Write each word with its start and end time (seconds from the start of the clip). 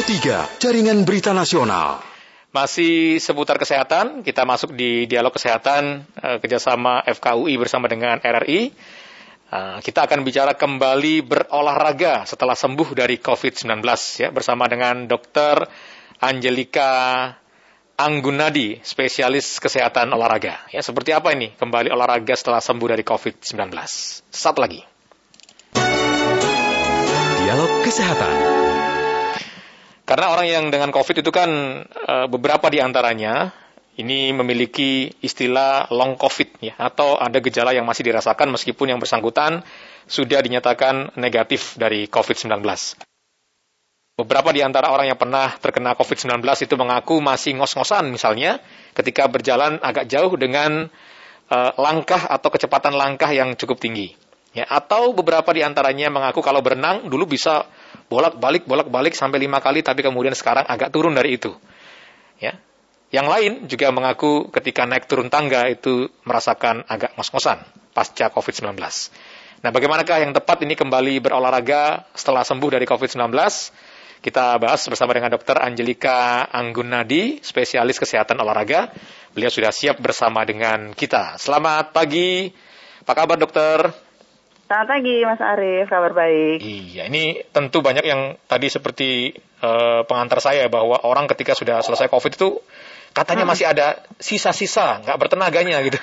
Pro 0.00 0.08
3, 0.08 0.64
Jaringan 0.64 1.04
Berita 1.04 1.36
Nasional. 1.36 2.00
Masih 2.56 3.20
seputar 3.20 3.60
kesehatan, 3.60 4.24
kita 4.24 4.48
masuk 4.48 4.72
di 4.72 5.04
dialog 5.04 5.28
kesehatan 5.28 6.08
uh, 6.24 6.40
kerjasama 6.40 7.04
FKUI 7.04 7.60
bersama 7.60 7.84
dengan 7.84 8.16
RRI. 8.16 8.72
Uh, 9.52 9.76
kita 9.84 10.08
akan 10.08 10.24
bicara 10.24 10.56
kembali 10.56 11.20
berolahraga 11.20 12.24
setelah 12.24 12.56
sembuh 12.56 12.96
dari 12.96 13.20
COVID-19 13.20 13.84
ya 14.24 14.32
bersama 14.32 14.72
dengan 14.72 15.04
Dr. 15.04 15.68
Angelika 16.24 17.36
Anggunadi, 18.00 18.80
spesialis 18.80 19.60
kesehatan 19.60 20.16
olahraga. 20.16 20.64
Ya, 20.72 20.80
seperti 20.80 21.12
apa 21.12 21.36
ini 21.36 21.52
kembali 21.60 21.92
olahraga 21.92 22.32
setelah 22.40 22.64
sembuh 22.64 22.88
dari 22.88 23.04
COVID-19? 23.04 23.68
Saat 24.32 24.56
lagi. 24.56 24.80
Dialog 27.44 27.84
Kesehatan. 27.84 28.69
Karena 30.10 30.34
orang 30.34 30.46
yang 30.50 30.64
dengan 30.74 30.90
COVID 30.90 31.22
itu 31.22 31.30
kan 31.30 31.50
e, 31.86 32.14
beberapa 32.26 32.66
di 32.66 32.82
antaranya 32.82 33.54
ini 33.94 34.34
memiliki 34.34 35.06
istilah 35.22 35.86
long 35.94 36.18
COVID 36.18 36.66
ya 36.66 36.74
atau 36.82 37.14
ada 37.14 37.38
gejala 37.38 37.70
yang 37.70 37.86
masih 37.86 38.10
dirasakan 38.10 38.50
meskipun 38.50 38.90
yang 38.90 38.98
bersangkutan 38.98 39.62
sudah 40.10 40.42
dinyatakan 40.42 41.14
negatif 41.14 41.78
dari 41.78 42.10
COVID-19. 42.10 42.58
Beberapa 44.18 44.50
di 44.50 44.66
antara 44.66 44.90
orang 44.90 45.14
yang 45.14 45.20
pernah 45.20 45.54
terkena 45.62 45.94
COVID-19 45.94 46.42
itu 46.42 46.74
mengaku 46.74 47.22
masih 47.22 47.54
ngos-ngosan 47.62 48.10
misalnya 48.10 48.58
ketika 48.98 49.30
berjalan 49.30 49.78
agak 49.78 50.10
jauh 50.10 50.34
dengan 50.34 50.90
uh, 51.54 51.70
langkah 51.78 52.26
atau 52.26 52.50
kecepatan 52.50 52.98
langkah 52.98 53.30
yang 53.30 53.54
cukup 53.54 53.78
tinggi. 53.78 54.18
Ya, 54.50 54.66
atau 54.66 55.14
beberapa 55.14 55.54
di 55.54 55.62
antaranya 55.62 56.10
mengaku 56.10 56.42
kalau 56.42 56.58
berenang 56.58 57.06
dulu 57.06 57.30
bisa 57.30 57.70
bolak-balik 58.10 58.66
bolak-balik 58.66 59.14
sampai 59.14 59.38
lima 59.38 59.62
kali 59.62 59.86
tapi 59.86 60.02
kemudian 60.02 60.34
sekarang 60.34 60.66
agak 60.66 60.90
turun 60.90 61.14
dari 61.14 61.38
itu. 61.38 61.54
Ya. 62.42 62.58
Yang 63.14 63.26
lain 63.26 63.52
juga 63.70 63.94
mengaku 63.94 64.50
ketika 64.50 64.86
naik 64.86 65.06
turun 65.06 65.30
tangga 65.30 65.70
itu 65.70 66.10
merasakan 66.26 66.82
agak 66.90 67.14
ngos-ngosan 67.14 67.62
pasca 67.94 68.30
COVID-19. 68.30 68.74
Nah, 69.60 69.70
bagaimanakah 69.70 70.24
yang 70.24 70.32
tepat 70.32 70.64
ini 70.64 70.72
kembali 70.72 71.20
berolahraga 71.20 72.08
setelah 72.14 72.46
sembuh 72.46 72.70
dari 72.80 72.86
COVID-19? 72.86 73.34
Kita 74.20 74.56
bahas 74.60 74.84
bersama 74.84 75.16
dengan 75.16 75.32
Dr. 75.32 75.64
Angelika 75.64 76.44
Anggunadi, 76.52 77.40
spesialis 77.40 77.96
kesehatan 77.96 78.36
olahraga. 78.40 78.92
Beliau 79.32 79.48
sudah 79.48 79.72
siap 79.72 79.96
bersama 80.00 80.44
dengan 80.44 80.92
kita. 80.92 81.40
Selamat 81.40 81.92
pagi. 81.92 82.52
Apa 83.04 83.12
kabar 83.16 83.36
dokter? 83.40 84.09
Selamat 84.70 85.02
pagi 85.02 85.26
Mas 85.26 85.42
Arief, 85.42 85.90
kabar 85.90 86.14
baik. 86.14 86.62
Iya, 86.62 87.10
ini 87.10 87.42
tentu 87.50 87.82
banyak 87.82 88.06
yang 88.06 88.38
tadi 88.46 88.70
seperti 88.70 89.34
uh, 89.66 90.06
pengantar 90.06 90.38
saya 90.38 90.70
bahwa 90.70 90.94
orang 91.02 91.26
ketika 91.26 91.58
sudah 91.58 91.82
selesai 91.82 92.06
COVID 92.06 92.38
itu 92.38 92.62
katanya 93.10 93.42
hmm. 93.42 93.50
masih 93.50 93.66
ada 93.66 93.98
sisa-sisa, 94.22 95.02
nggak 95.02 95.18
bertenaganya 95.26 95.82
gitu. 95.82 95.98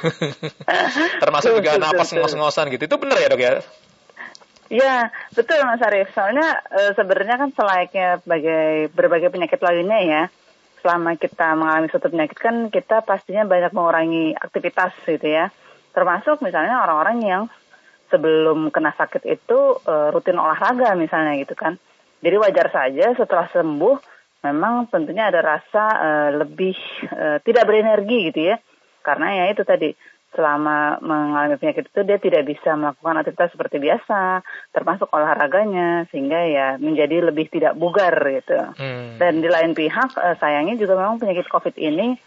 Termasuk 1.23 1.63
juga 1.63 1.79
napas 1.79 2.11
ngos-ngosan 2.11 2.67
gitu. 2.75 2.91
Itu 2.91 2.99
benar 2.99 3.15
ya 3.23 3.31
dok 3.31 3.39
ya? 3.39 3.63
Ya, 4.67 5.15
betul 5.31 5.63
Mas 5.63 5.79
Arief. 5.87 6.11
Soalnya 6.11 6.59
e, 6.67 6.91
sebenarnya 6.91 7.39
kan 7.39 7.49
selayaknya 7.55 8.19
sebagai 8.19 8.91
berbagai 8.91 9.31
penyakit 9.31 9.63
lainnya 9.63 9.99
ya, 10.03 10.23
selama 10.83 11.15
kita 11.15 11.55
mengalami 11.55 11.87
suatu 11.87 12.11
penyakit 12.11 12.35
kan 12.35 12.67
kita 12.67 12.99
pastinya 13.07 13.47
banyak 13.47 13.71
mengurangi 13.71 14.35
aktivitas 14.35 14.91
gitu 15.07 15.23
ya. 15.23 15.55
Termasuk 15.95 16.43
misalnya 16.43 16.83
orang-orang 16.83 17.23
yang 17.23 17.43
sebelum 18.07 18.71
kena 18.71 18.95
sakit 18.95 19.23
itu 19.27 19.59
e, 19.83 19.93
rutin 20.11 20.39
olahraga 20.39 20.95
misalnya 20.95 21.35
gitu 21.39 21.53
kan. 21.53 21.75
Jadi 22.23 22.35
wajar 22.39 22.67
saja 22.73 23.13
setelah 23.13 23.47
sembuh 23.51 23.97
memang 24.47 24.87
tentunya 24.89 25.29
ada 25.29 25.43
rasa 25.43 25.83
e, 25.97 26.09
lebih 26.39 26.77
e, 27.07 27.25
tidak 27.43 27.63
berenergi 27.67 28.31
gitu 28.31 28.41
ya. 28.53 28.55
Karena 29.03 29.43
ya 29.43 29.45
itu 29.51 29.63
tadi 29.63 29.91
selama 30.35 30.99
mengalami 30.99 31.55
penyakit 31.55 31.87
itu 31.87 32.01
dia 32.03 32.19
tidak 32.19 32.43
bisa 32.45 32.75
melakukan 32.75 33.23
aktivitas 33.23 33.55
seperti 33.55 33.79
biasa, 33.79 34.43
termasuk 34.75 35.07
olahraganya, 35.09 36.03
sehingga 36.11 36.39
ya 36.45 36.67
menjadi 36.77 37.31
lebih 37.31 37.47
tidak 37.47 37.79
bugar 37.79 38.13
gitu. 38.27 38.59
Hmm. 38.75 39.15
Dan 39.17 39.39
di 39.39 39.47
lain 39.47 39.71
pihak 39.71 40.13
sayangnya 40.37 40.75
juga 40.75 40.99
memang 40.99 41.17
penyakit 41.17 41.47
COVID 41.47 41.79
ini 41.79 42.19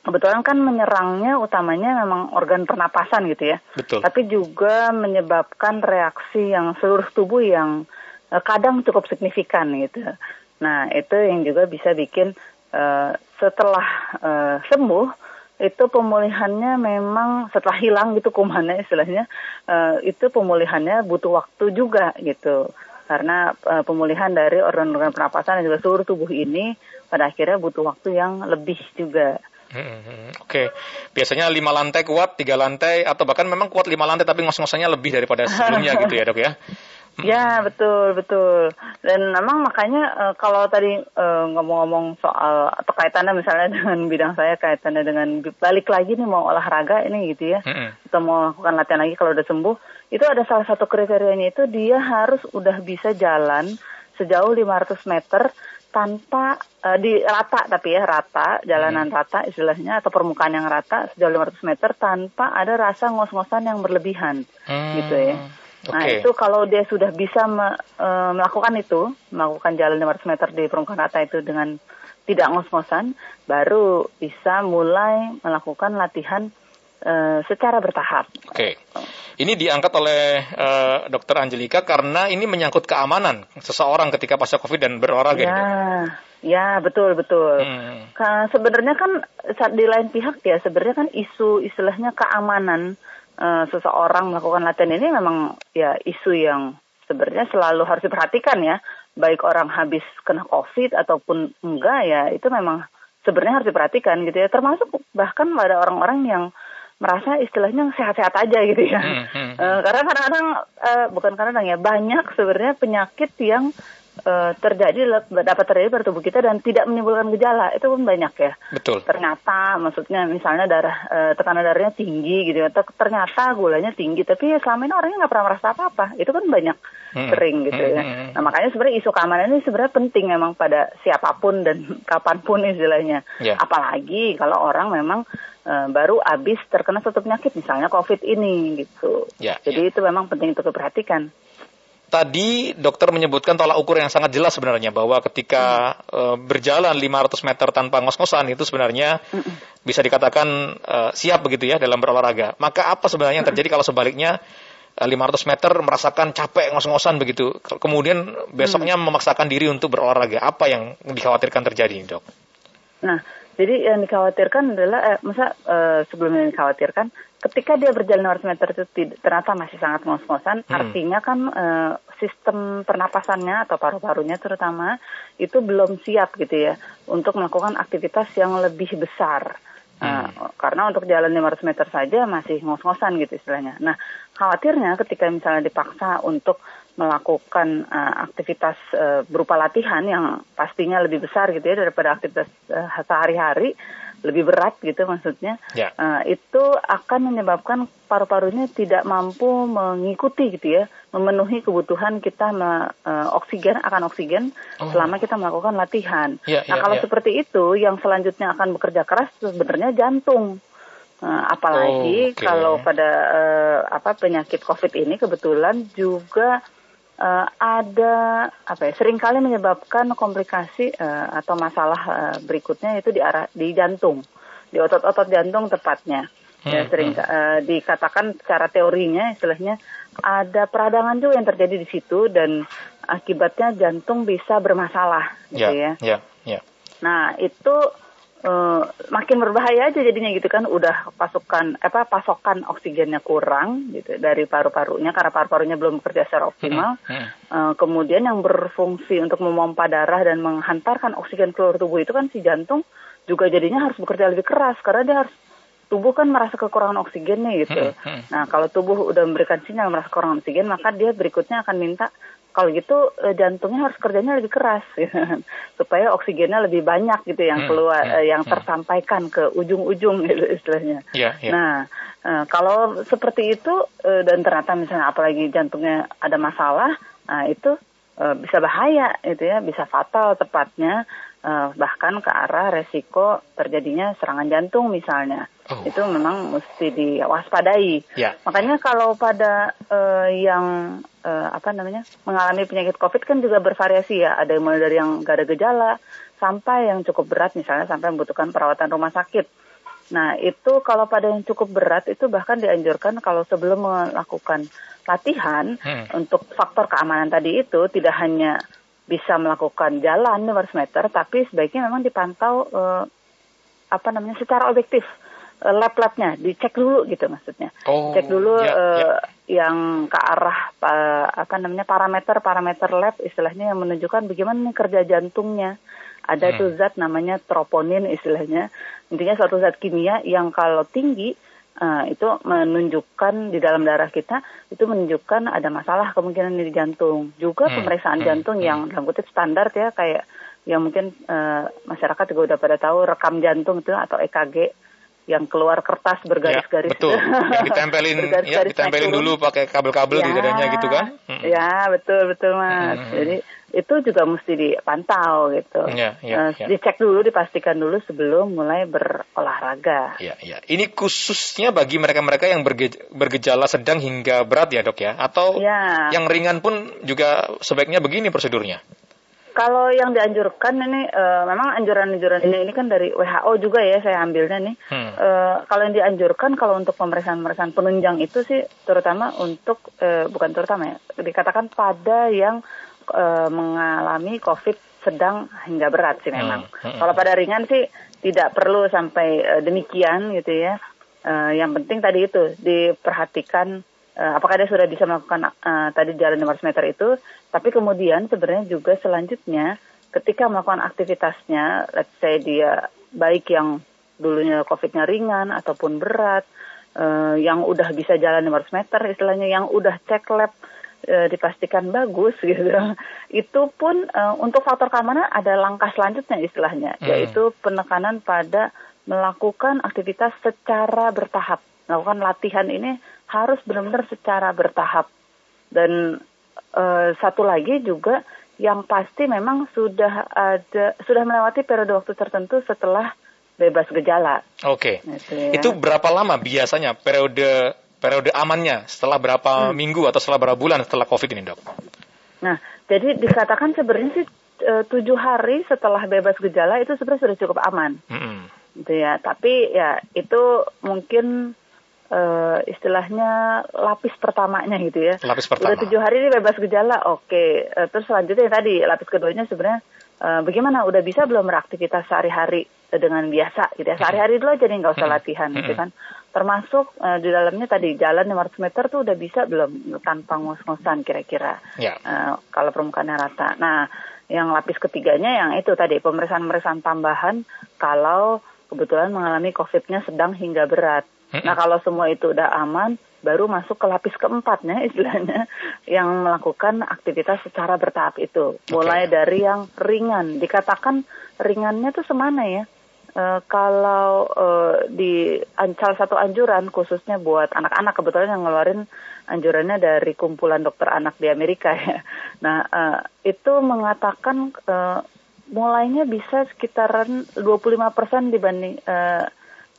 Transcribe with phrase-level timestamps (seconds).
[0.00, 3.58] kebetulan kan menyerangnya utamanya memang organ pernapasan gitu ya.
[3.76, 4.00] Betul.
[4.00, 7.84] Tapi juga menyebabkan reaksi yang seluruh tubuh yang
[8.32, 10.04] eh, kadang cukup signifikan gitu.
[10.60, 12.36] Nah itu yang juga bisa bikin
[12.76, 13.86] uh, setelah
[14.20, 15.08] uh, sembuh
[15.60, 19.28] itu pemulihannya memang setelah hilang gitu kumannya istilahnya
[19.68, 22.72] uh, itu pemulihannya butuh waktu juga gitu
[23.10, 26.78] karena uh, pemulihan dari organ-organ pernapasan dan juga seluruh tubuh ini
[27.10, 29.42] pada akhirnya butuh waktu yang lebih juga.
[29.70, 30.30] Hmm, hmm, hmm.
[30.42, 30.66] Oke, okay.
[31.14, 35.14] biasanya lima lantai kuat, tiga lantai, atau bahkan memang kuat lima lantai tapi ngos-ngosannya lebih
[35.14, 36.50] daripada sebelumnya gitu ya dok ya?
[37.20, 38.72] Ya betul betul
[39.04, 44.56] dan memang makanya uh, kalau tadi uh, ngomong-ngomong soal atau kaitannya misalnya dengan bidang saya
[44.56, 45.28] kaitannya dengan
[45.60, 48.08] balik lagi nih mau olahraga ini gitu ya mm-hmm.
[48.08, 49.76] atau mau lakukan latihan lagi kalau udah sembuh
[50.14, 53.68] itu ada salah satu kriterianya itu dia harus udah bisa jalan
[54.16, 55.42] sejauh 500 meter
[55.90, 56.54] tanpa
[56.86, 59.14] uh, di rata tapi ya rata jalanan hmm.
[59.14, 64.46] rata istilahnya atau permukaan yang rata sejauh 500 meter tanpa ada rasa ngos-ngosan yang berlebihan
[64.70, 64.94] hmm.
[65.02, 65.36] gitu ya.
[65.80, 65.92] Okay.
[65.96, 70.64] Nah itu kalau dia sudah bisa me, e, melakukan itu, melakukan jalan 500 meter di
[70.68, 71.80] permukaan rata itu dengan
[72.28, 73.16] tidak ngos-ngosan,
[73.48, 76.52] baru bisa mulai melakukan latihan
[77.00, 78.28] e, secara bertahap.
[78.52, 78.99] Oke, okay.
[79.40, 80.68] Ini diangkat oleh e,
[81.08, 85.40] Dokter Angelika karena ini menyangkut keamanan seseorang ketika pasca COVID dan berolahraga.
[85.40, 85.64] Ya,
[86.44, 87.64] ya betul betul.
[87.64, 88.12] Hmm.
[88.52, 89.24] Sebenarnya kan
[89.72, 93.00] di lain pihak ya sebenarnya kan isu istilahnya keamanan
[93.40, 96.76] uh, seseorang melakukan latihan ini memang ya isu yang
[97.08, 98.76] sebenarnya selalu harus diperhatikan ya
[99.18, 102.86] baik orang habis kena covid ataupun enggak ya itu memang
[103.26, 104.86] sebenarnya harus diperhatikan gitu ya termasuk
[105.16, 106.44] bahkan ada orang-orang yang
[107.00, 109.52] merasa istilahnya sehat-sehat aja gitu ya hmm, hmm, hmm.
[109.56, 110.46] Uh, karena kadang-kadang
[110.84, 113.72] uh, bukan kadang ya banyak sebenarnya penyakit yang
[114.24, 118.52] uh, terjadi dapat terjadi pada tubuh kita dan tidak menimbulkan gejala itu pun banyak ya.
[118.74, 119.00] Betul.
[119.04, 124.58] Ternyata maksudnya misalnya darah uh, tekanan darahnya tinggi gitu atau ternyata gulanya tinggi tapi ya
[124.60, 126.76] selama ini orangnya nggak pernah merasa apa-apa itu kan banyak
[127.16, 127.28] hmm.
[127.32, 128.02] sering gitu ya.
[128.02, 128.28] Hmm.
[128.36, 131.76] Nah makanya sebenarnya isu keamanan ini sebenarnya penting memang pada siapa pun dan
[132.10, 133.24] kapan pun istilahnya.
[133.40, 133.56] Yeah.
[133.56, 135.24] Apalagi kalau orang memang
[135.70, 139.30] baru habis terkena suatu penyakit misalnya COVID ini gitu.
[139.38, 139.90] Yeah, Jadi yeah.
[139.94, 141.30] itu memang penting untuk diperhatikan
[142.10, 146.10] tadi dokter menyebutkan tolak ukur yang sangat jelas sebenarnya bahwa ketika hmm.
[146.10, 149.86] uh, berjalan 500 meter tanpa ngos-ngosan itu sebenarnya hmm.
[149.86, 152.58] bisa dikatakan uh, siap begitu ya dalam berolahraga.
[152.58, 154.42] Maka apa sebenarnya yang terjadi kalau sebaliknya
[154.98, 157.54] eh, 500 meter merasakan capek ngos-ngosan begitu.
[157.62, 159.06] Kemudian besoknya Hmm.
[159.06, 160.42] memaksakan diri untuk berolahraga.
[160.42, 162.24] Apa yang dikhawatirkan terjadi, Dok?
[163.06, 163.22] Nah,
[163.60, 167.12] jadi yang dikhawatirkan adalah, eh, masa eh, sebelumnya yang dikhawatirkan,
[167.44, 168.84] ketika dia berjalan 500 meter itu
[169.20, 170.76] ternyata masih sangat ngos-ngosan, Hmm.
[170.80, 174.96] artinya kan eh, sistem pernapasannya atau paru-parunya terutama
[175.36, 176.74] itu belum siap gitu ya
[177.08, 179.60] untuk melakukan aktivitas yang lebih besar.
[180.00, 183.76] Nah, karena untuk jalan 500 meter saja masih ngos-ngosan gitu istilahnya.
[183.84, 184.00] Nah,
[184.32, 186.56] khawatirnya ketika misalnya dipaksa untuk
[186.94, 192.88] melakukan eh, aktivitas eh, berupa latihan yang pastinya lebih besar gitu ya daripada aktivitas eh,
[193.02, 193.74] sehari-hari,
[194.20, 195.94] lebih berat gitu maksudnya, Ya.
[195.94, 203.28] eh, itu akan menyebabkan paru-parunya tidak mampu mengikuti gitu ya, memenuhi kebutuhan kita me- eh,
[203.32, 204.92] oksigen akan oksigen Oh.
[204.92, 206.36] selama kita melakukan latihan.
[206.44, 207.02] Ya, nah ya, kalau ya.
[207.02, 210.60] seperti itu, yang selanjutnya akan bekerja keras sebenarnya jantung.
[211.20, 212.44] Nah, apalagi Oh, oke.
[212.44, 216.64] kalau pada eh, apa penyakit COVID ini kebetulan juga
[217.20, 218.16] eh, ada
[218.48, 223.70] apa ya sering kali menyebabkan komplikasi eh, atau masalah eh, berikutnya itu di arah di
[223.76, 224.24] jantung,
[224.72, 226.26] di otot-otot jantung tepatnya.
[226.60, 229.80] Ya, Hmm, sering eh, dikatakan secara teorinya istilahnya
[230.20, 232.68] ada peradangan juga yang terjadi di situ dan
[233.08, 235.96] akibatnya jantung bisa bermasalah gitu ya.
[236.04, 236.60] ya, ya.
[237.00, 237.76] Nah, itu
[238.40, 238.82] eh,
[239.12, 245.12] makin berbahaya aja jadinya gitu kan udah pasukan apa pasokan oksigennya kurang gitu dari paru-parunya
[245.12, 246.96] karena paru-parunya belum bekerja secara optimal.
[247.04, 252.30] Hmm, Eh, kemudian yang berfungsi untuk memompa darah dan menghantarkan oksigen keluar tubuh itu kan
[252.30, 252.86] si jantung
[253.26, 255.34] juga jadinya harus bekerja lebih keras karena dia harus
[255.90, 257.90] tubuh kan merasa kekurangan oksigen nih gitu.
[257.90, 258.22] Hmm, hmm.
[258.30, 262.14] Nah, kalau tubuh udah memberikan sinyal merasa kekurangan oksigen, maka dia berikutnya akan minta
[262.50, 265.14] kalau gitu eh, jantungnya harus kerjanya lebih keras gitu.
[265.78, 268.50] supaya oksigennya lebih banyak gitu yang Hmm, keluar hmm, eh, yang hmm.
[268.50, 270.98] tersampaikan ke ujung-ujung gitu istilahnya.
[271.14, 271.50] Ya, ya.
[271.54, 271.74] Nah,
[272.26, 276.90] eh, kalau seperti itu dan ternyata misalnya apalagi jantungnya ada masalah,
[277.28, 277.76] nah itu
[278.20, 281.08] bisa bahaya itu ya, bisa fatal tepatnya
[281.72, 285.48] bahkan ke arah resiko terjadinya serangan jantung misalnya.
[285.72, 285.80] Oh.
[285.88, 288.20] Itu memang mesti diwaspadai.
[288.20, 288.36] Ya.
[288.44, 289.72] Makanya kalau pada
[290.28, 294.36] yang eh, apa namanya mengalami penyakit COVID kan juga bervariasi ya.
[294.36, 295.90] Ada yang mulai dari yang gak ada gejala
[296.40, 299.44] sampai yang cukup berat misalnya sampai membutuhkan perawatan rumah sakit.
[300.10, 304.66] Nah itu kalau pada yang cukup berat itu bahkan dianjurkan kalau sebelum melakukan
[305.06, 306.06] latihan Hmm.
[306.16, 308.58] untuk faktor keamanan tadi itu tidak hanya
[309.06, 313.04] bisa melakukan jalan 500 meter, tapi sebaiknya memang dipantau eh,
[313.90, 315.02] apa namanya secara objektif
[315.60, 319.10] eh, lab-labnya dicek dulu gitu maksudnya Oh, cek dulu ya, eh, ya.
[319.50, 325.74] Yang ke arah pa- apa namanya parameter-parameter lab istilahnya yang menunjukkan bagaimana nih kerja jantungnya.
[326.22, 326.58] Ada Hmm.
[326.62, 328.70] tuh zat namanya troponin istilahnya.
[329.10, 331.34] Intinya suatu zat kimia yang kalau tinggi
[331.80, 334.38] eh, itu menunjukkan di dalam darah kita
[334.70, 337.34] itu menunjukkan ada masalah kemungkinan di jantung.
[337.42, 338.66] Juga Hmm, pemeriksaan hmm, jantung hmm.
[338.68, 340.22] yang dalam kutip standar ya kayak
[340.62, 344.70] yang mungkin eh, masyarakat juga udah pada tahu rekam jantung itu atau EKG
[345.30, 347.14] yang keluar kertas bergaris-garis Ya, betul.
[347.54, 349.16] Yang ditempelin, ya, ditempelin turun.
[349.22, 351.04] dulu pakai kabel-kabel di Ya, dadanya gitu kan?
[351.30, 351.40] Hmm.
[351.46, 352.98] Ya, betul betul Mas.
[352.98, 353.14] Hmm.
[353.14, 353.36] Jadi
[353.70, 355.86] itu juga mesti dipantau gitu.
[355.94, 356.66] Ya, ya, Eh, ya.
[356.66, 360.18] Dicek dulu, dipastikan dulu sebelum mulai berolahraga.
[360.18, 360.58] Ya, ya.
[360.60, 365.14] Ini khususnya bagi mereka-mereka yang berge- bergejala sedang hingga berat ya dok ya?
[365.14, 366.10] Atau Ya.
[366.10, 368.82] yang ringan pun juga sebaiknya begini prosedurnya?
[369.50, 374.22] Kalau yang dianjurkan ini eh, memang anjuran-anjuran ini ini kan dari WHO juga ya saya
[374.22, 374.76] ambilnya nih.
[374.88, 375.12] Hmm.
[375.14, 380.94] Eh, kalau yang dianjurkan kalau untuk pemeriksaan-pemeriksaan penunjang itu sih terutama untuk eh, bukan terutama
[380.94, 382.62] ya dikatakan pada yang
[383.10, 386.68] eh, mengalami COVID sedang hingga berat sih memang.
[386.68, 386.98] Hmm, hmm.
[387.00, 387.88] Kalau pada ringan sih
[388.20, 390.76] tidak perlu sampai eh, demikian gitu ya.
[391.20, 393.84] Eh, yang penting tadi itu diperhatikan
[394.20, 397.08] eh, apakah dia sudah bisa melakukan eh, tadi jalan 500 meter itu,
[397.48, 399.80] tapi kemudian sebenarnya juga selanjutnya
[400.12, 403.80] ketika melakukan aktivitasnya, let's say dia baik yang
[404.20, 406.44] dulunya COVID-nya ringan ataupun berat,
[406.92, 410.52] eh, yang udah bisa jalan 500 meter istilahnya, yang udah cek lab
[411.00, 412.68] dipastikan bagus gitu,
[413.32, 417.08] itu pun eh, untuk faktor keamanan ada langkah selanjutnya istilahnya, Hmm.
[417.08, 418.68] yaitu penekanan pada
[419.08, 421.64] melakukan aktivitas secara bertahap.
[421.88, 423.00] Melakukan latihan ini
[423.30, 425.06] harus benar-benar secara bertahap.
[425.70, 426.18] Dan
[426.74, 428.26] eh, satu lagi juga
[428.60, 433.14] yang pasti memang sudah ada sudah melewati periode waktu tertentu setelah
[433.56, 434.44] bebas gejala.
[434.68, 435.00] Oke.
[435.00, 435.50] Gitu ya.
[435.56, 438.84] Itu berapa lama biasanya periode periode amannya?
[438.88, 439.76] Setelah berapa Hmm.
[439.76, 441.60] minggu atau setelah berapa bulan setelah COVID ini dok?
[442.40, 442.56] Nah,
[442.88, 444.26] jadi dikatakan sebenarnya sih
[444.60, 447.96] eh, tujuh hari setelah bebas gejala itu sebenarnya sudah cukup aman.
[448.12, 448.44] Mm-mm.
[448.76, 449.16] gitu ya.
[449.20, 450.42] Tapi ya itu
[450.84, 451.56] mungkin
[452.10, 455.16] uh, istilahnya lapis pertamanya gitu ya.
[455.22, 455.72] Lapis pertama.
[455.72, 457.70] Udah tujuh hari ini bebas gejala, oke.
[457.70, 459.80] Uh, terus selanjutnya tadi lapis keduanya sebenarnya
[460.20, 460.84] uh, bagaimana?
[460.84, 463.96] Udah bisa belum beraktivitas sehari-hari dengan biasa gitu ya?
[463.96, 465.88] Sehari-hari dulu aja nih nggak usah latihan gitu kan.
[466.30, 471.62] Termasuk uh, di dalamnya tadi jalan 500 meter tuh udah bisa belum tanpa ngos-ngosan kira-kira.
[471.78, 471.98] Ya.
[472.02, 473.54] Uh, kalau permukaannya rata.
[473.58, 473.86] Nah,
[474.30, 477.42] yang lapis ketiganya yang itu tadi pemeriksaan-pemeriksaan tambahan
[477.82, 478.38] kalau
[478.70, 481.02] kebetulan mengalami COVID-nya sedang hingga berat.
[481.30, 485.46] Nah kalau semua itu udah aman, baru masuk ke lapis keempatnya istilahnya
[485.86, 488.58] yang melakukan aktivitas secara bertahap itu.
[488.72, 489.12] Mulai okay.
[489.12, 491.04] dari yang ringan, dikatakan
[491.38, 492.64] ringannya tuh semana ya?
[493.10, 494.46] E, kalau e,
[494.90, 495.14] di
[495.54, 498.82] salah satu anjuran khususnya buat anak-anak kebetulan yang ngeluarin
[499.30, 502.00] anjurannya dari kumpulan dokter anak di Amerika ya.
[502.44, 502.82] Nah e,
[503.30, 504.50] itu mengatakan
[505.50, 508.96] mulainya bisa sekitaran 25% dibanding e,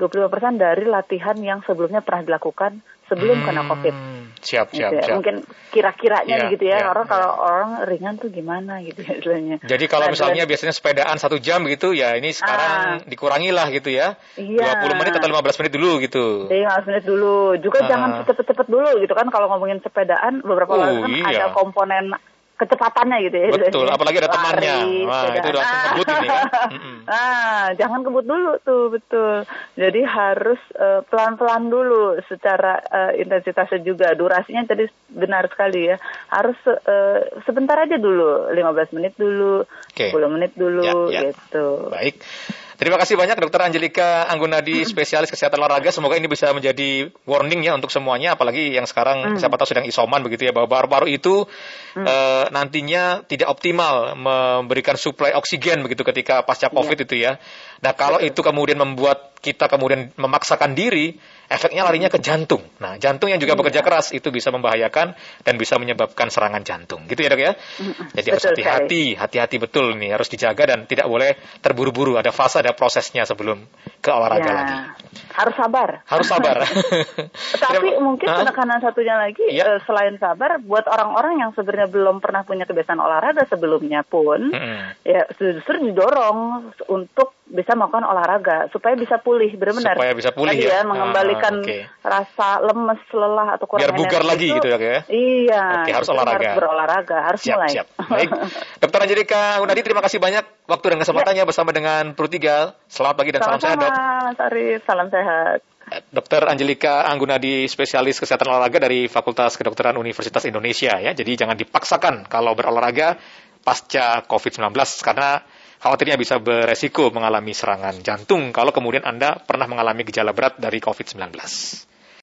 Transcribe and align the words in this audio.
25% 0.02 0.58
dari 0.58 0.90
latihan 0.90 1.38
yang 1.38 1.62
sebelumnya 1.62 2.02
pernah 2.02 2.26
dilakukan 2.26 2.82
sebelum 3.12 3.44
hmm, 3.44 3.46
kena 3.46 3.62
COVID. 3.68 3.96
Siap, 4.42 4.74
siap, 4.74 4.74
gitu 4.74 4.96
ya. 4.98 5.04
siap. 5.06 5.16
Mungkin 5.20 5.36
kira-kiranya 5.70 6.48
ya, 6.48 6.52
gitu 6.56 6.64
ya, 6.66 6.82
ya 6.82 6.90
karena 6.90 7.06
ya. 7.06 7.10
kalau 7.12 7.32
orang 7.38 7.72
ringan 7.86 8.16
tuh 8.18 8.34
gimana 8.34 8.80
gitu 8.82 9.04
ya 9.04 9.20
istilahnya. 9.20 9.56
Jadi 9.62 9.86
kalau 9.92 10.08
nah, 10.10 10.14
misalnya 10.16 10.44
biasanya 10.48 10.74
sepedaan 10.74 11.20
satu 11.20 11.38
jam 11.38 11.68
gitu, 11.70 11.92
ya 11.94 12.16
ini 12.16 12.34
sekarang 12.34 12.72
ah, 12.72 12.98
dikurangi 13.06 13.52
lah 13.54 13.68
gitu 13.70 13.92
ya. 13.92 14.18
Iya. 14.40 14.82
20 14.88 14.98
menit 14.98 15.14
atau 15.20 15.30
15 15.30 15.60
menit 15.62 15.74
dulu 15.76 15.92
gitu. 16.02 16.26
Iya, 16.50 16.82
15 16.82 16.90
menit 16.90 17.04
dulu. 17.06 17.38
Juga 17.60 17.80
ah. 17.84 17.88
jangan 17.92 18.10
cepet-cepet 18.26 18.68
dulu 18.72 18.90
gitu 19.04 19.14
kan 19.14 19.28
kalau 19.30 19.52
ngomongin 19.52 19.84
sepedaan 19.84 20.42
beberapa 20.42 20.72
oh, 20.74 20.80
orang 20.80 21.06
kan 21.06 21.12
iya. 21.30 21.46
ada 21.46 21.48
komponen 21.54 22.16
kecepatannya 22.62 23.18
gitu 23.26 23.38
ya. 23.42 23.48
Betul, 23.58 23.90
apalagi 23.90 24.22
ada 24.22 24.30
temannya. 24.30 24.76
Wah, 25.10 25.34
itu 25.34 25.50
langsung 25.50 25.82
ngebut 25.82 26.08
ini 26.14 26.28
kan. 26.38 26.44
ah, 27.10 27.66
jangan 27.74 28.00
kebut 28.06 28.26
dulu 28.30 28.52
tuh, 28.62 28.84
betul. 28.94 29.36
Jadi 29.74 30.02
harus 30.06 30.62
uh, 30.78 31.02
pelan-pelan 31.10 31.74
dulu 31.74 32.22
secara 32.30 32.78
uh, 32.86 33.12
intensitasnya 33.18 33.82
juga. 33.82 34.14
Durasinya 34.14 34.62
tadi 34.70 34.86
benar 35.10 35.50
sekali 35.50 35.90
ya. 35.90 35.98
Harus 36.30 36.58
uh, 36.70 37.42
sebentar 37.50 37.82
aja 37.82 37.98
dulu, 37.98 38.54
15 38.54 38.96
menit 39.02 39.18
dulu, 39.18 39.66
okay. 39.90 40.14
10 40.14 40.22
menit 40.30 40.54
dulu 40.54 40.86
ya, 40.86 40.94
ya. 41.10 41.22
gitu. 41.34 41.90
Baik. 41.90 42.22
Terima 42.82 42.98
kasih 42.98 43.14
banyak 43.14 43.38
Dokter 43.38 43.62
Angelika 43.62 44.26
Anggunadi, 44.26 44.82
spesialis 44.90 45.30
kesehatan 45.30 45.62
olahraga. 45.62 45.94
Semoga 45.94 46.18
ini 46.18 46.26
bisa 46.26 46.50
menjadi 46.50 47.14
warning 47.30 47.62
ya 47.62 47.78
untuk 47.78 47.94
semuanya, 47.94 48.34
apalagi 48.34 48.74
yang 48.74 48.90
sekarang 48.90 49.22
hmm. 49.22 49.38
siapa 49.38 49.54
tahu 49.54 49.70
sedang 49.70 49.86
isoman 49.86 50.26
begitu 50.26 50.50
ya, 50.50 50.52
bahwa 50.52 50.66
paru-paru 50.66 51.06
itu 51.06 51.46
hmm. 51.94 52.02
e, 52.02 52.16
nantinya 52.50 53.22
tidak 53.30 53.54
optimal 53.54 54.18
memberikan 54.18 54.98
suplai 54.98 55.30
oksigen 55.38 55.86
begitu 55.86 56.02
ketika 56.02 56.42
pasca 56.42 56.74
COVID 56.74 56.98
ya. 56.98 57.06
itu 57.06 57.16
ya. 57.22 57.32
Nah 57.86 57.94
kalau 57.94 58.18
itu 58.18 58.42
kemudian 58.42 58.82
membuat 58.82 59.38
kita 59.46 59.70
kemudian 59.70 60.10
memaksakan 60.18 60.74
diri, 60.74 61.22
efeknya 61.52 61.84
larinya 61.84 62.08
ke 62.08 62.24
jantung. 62.24 62.64
Nah, 62.80 62.96
jantung 62.96 63.28
yang 63.28 63.44
juga 63.44 63.60
bekerja 63.60 63.84
keras 63.84 64.16
itu 64.16 64.32
bisa 64.32 64.56
membahayakan 64.56 65.12
dan 65.44 65.54
bisa 65.60 65.76
menyebabkan 65.76 66.32
serangan 66.32 66.64
jantung. 66.64 67.04
Gitu 67.12 67.20
ya, 67.20 67.30
Dok 67.30 67.42
ya? 67.44 67.54
Jadi 68.16 68.28
harus 68.32 68.46
hati-hati, 68.48 69.04
hati-hati 69.20 69.60
betul 69.60 70.00
nih, 70.00 70.16
harus 70.16 70.32
dijaga 70.32 70.72
dan 70.72 70.88
tidak 70.88 71.12
boleh 71.12 71.36
terburu-buru. 71.60 72.16
Ada 72.16 72.32
fase, 72.32 72.64
ada 72.64 72.72
prosesnya 72.72 73.28
sebelum 73.28 73.68
ke 74.00 74.10
olahraga 74.10 74.48
ya. 74.48 74.56
lagi. 74.56 74.78
Harus 75.42 75.56
sabar. 75.58 75.90
Harus 76.06 76.28
sabar. 76.30 76.56
Tapi 77.66 77.88
mungkin 77.98 78.28
penekanan 78.30 78.80
satunya 78.80 79.18
lagi 79.18 79.46
ya. 79.50 79.82
selain 79.90 80.22
sabar 80.22 80.62
buat 80.62 80.86
orang-orang 80.86 81.42
yang 81.42 81.52
sebenarnya 81.58 81.90
belum 81.90 82.22
pernah 82.22 82.46
punya 82.46 82.70
kebiasaan 82.70 83.02
olahraga 83.02 83.50
sebelumnya 83.50 84.06
pun 84.06 84.54
hmm. 84.54 85.02
ya 85.02 85.26
justru 85.34 85.82
didorong 85.82 86.70
untuk 86.88 87.34
bisa 87.52 87.76
melakukan 87.76 88.08
olahraga 88.08 88.58
supaya 88.72 88.96
bisa 88.96 89.20
pulih 89.20 89.52
benar-benar. 89.60 90.00
Supaya 90.00 90.14
bisa 90.16 90.32
pulih 90.32 90.56
Tadi 90.56 90.66
ya. 90.66 90.82
ya 90.82 90.88
menggembalikan 90.88 91.54
ah, 91.60 91.68
okay. 91.68 91.82
rasa 92.00 92.50
lemes, 92.64 93.02
lelah 93.12 93.48
atau 93.60 93.66
kurang 93.68 93.82
Biar 93.84 93.94
bugar 93.94 94.24
lagi 94.24 94.48
itu, 94.48 94.58
gitu 94.58 94.68
ya, 94.72 94.78
ya. 94.80 95.00
Iya. 95.12 95.64
Oke, 95.84 95.92
harus 95.92 96.10
olahraga. 96.10 96.40
Harus 96.40 96.58
berolahraga, 96.64 97.18
harus 97.28 97.40
siap, 97.44 97.58
mulai. 97.60 97.70
Siap. 97.76 97.88
Baik. 98.08 98.30
Dokter 98.82 99.00
Angelika 99.04 99.42
Unadi 99.60 99.82
terima 99.84 100.02
kasih 100.02 100.18
banyak 100.24 100.44
waktu 100.66 100.86
dan 100.96 100.98
kesempatannya 101.04 101.44
ya. 101.44 101.48
bersama 101.48 101.70
dengan 101.76 102.04
Pro 102.16 102.32
3. 102.32 102.88
Selamat 102.88 103.16
pagi 103.20 103.32
dan 103.36 103.42
Sama-sama, 103.44 103.60
salam 103.60 103.62
sehat, 103.68 103.78
Dok. 103.84 103.92
Mas 104.32 104.48
Arif, 104.48 104.80
salam 104.88 105.12
sehat. 105.12 105.60
Dokter 106.08 106.40
Angelika 106.48 107.04
Anggunadi, 107.04 107.68
spesialis 107.68 108.16
kesehatan 108.16 108.48
olahraga 108.48 108.80
dari 108.80 109.12
Fakultas 109.12 109.60
Kedokteran 109.60 110.00
Universitas 110.00 110.48
Indonesia 110.48 110.96
ya. 110.96 111.12
Jadi 111.12 111.36
jangan 111.36 111.60
dipaksakan 111.60 112.32
kalau 112.32 112.56
berolahraga 112.56 113.20
pasca 113.60 114.24
COVID-19 114.24 114.72
karena 115.04 115.44
khawatirnya 115.84 116.16
bisa 116.16 116.40
beresiko 116.40 117.12
mengalami 117.12 117.52
serangan 117.52 118.00
jantung 118.00 118.56
kalau 118.56 118.72
kemudian 118.72 119.04
Anda 119.04 119.36
pernah 119.44 119.68
mengalami 119.68 120.08
gejala 120.08 120.32
berat 120.32 120.64
dari 120.64 120.80
COVID-19. 120.80 121.91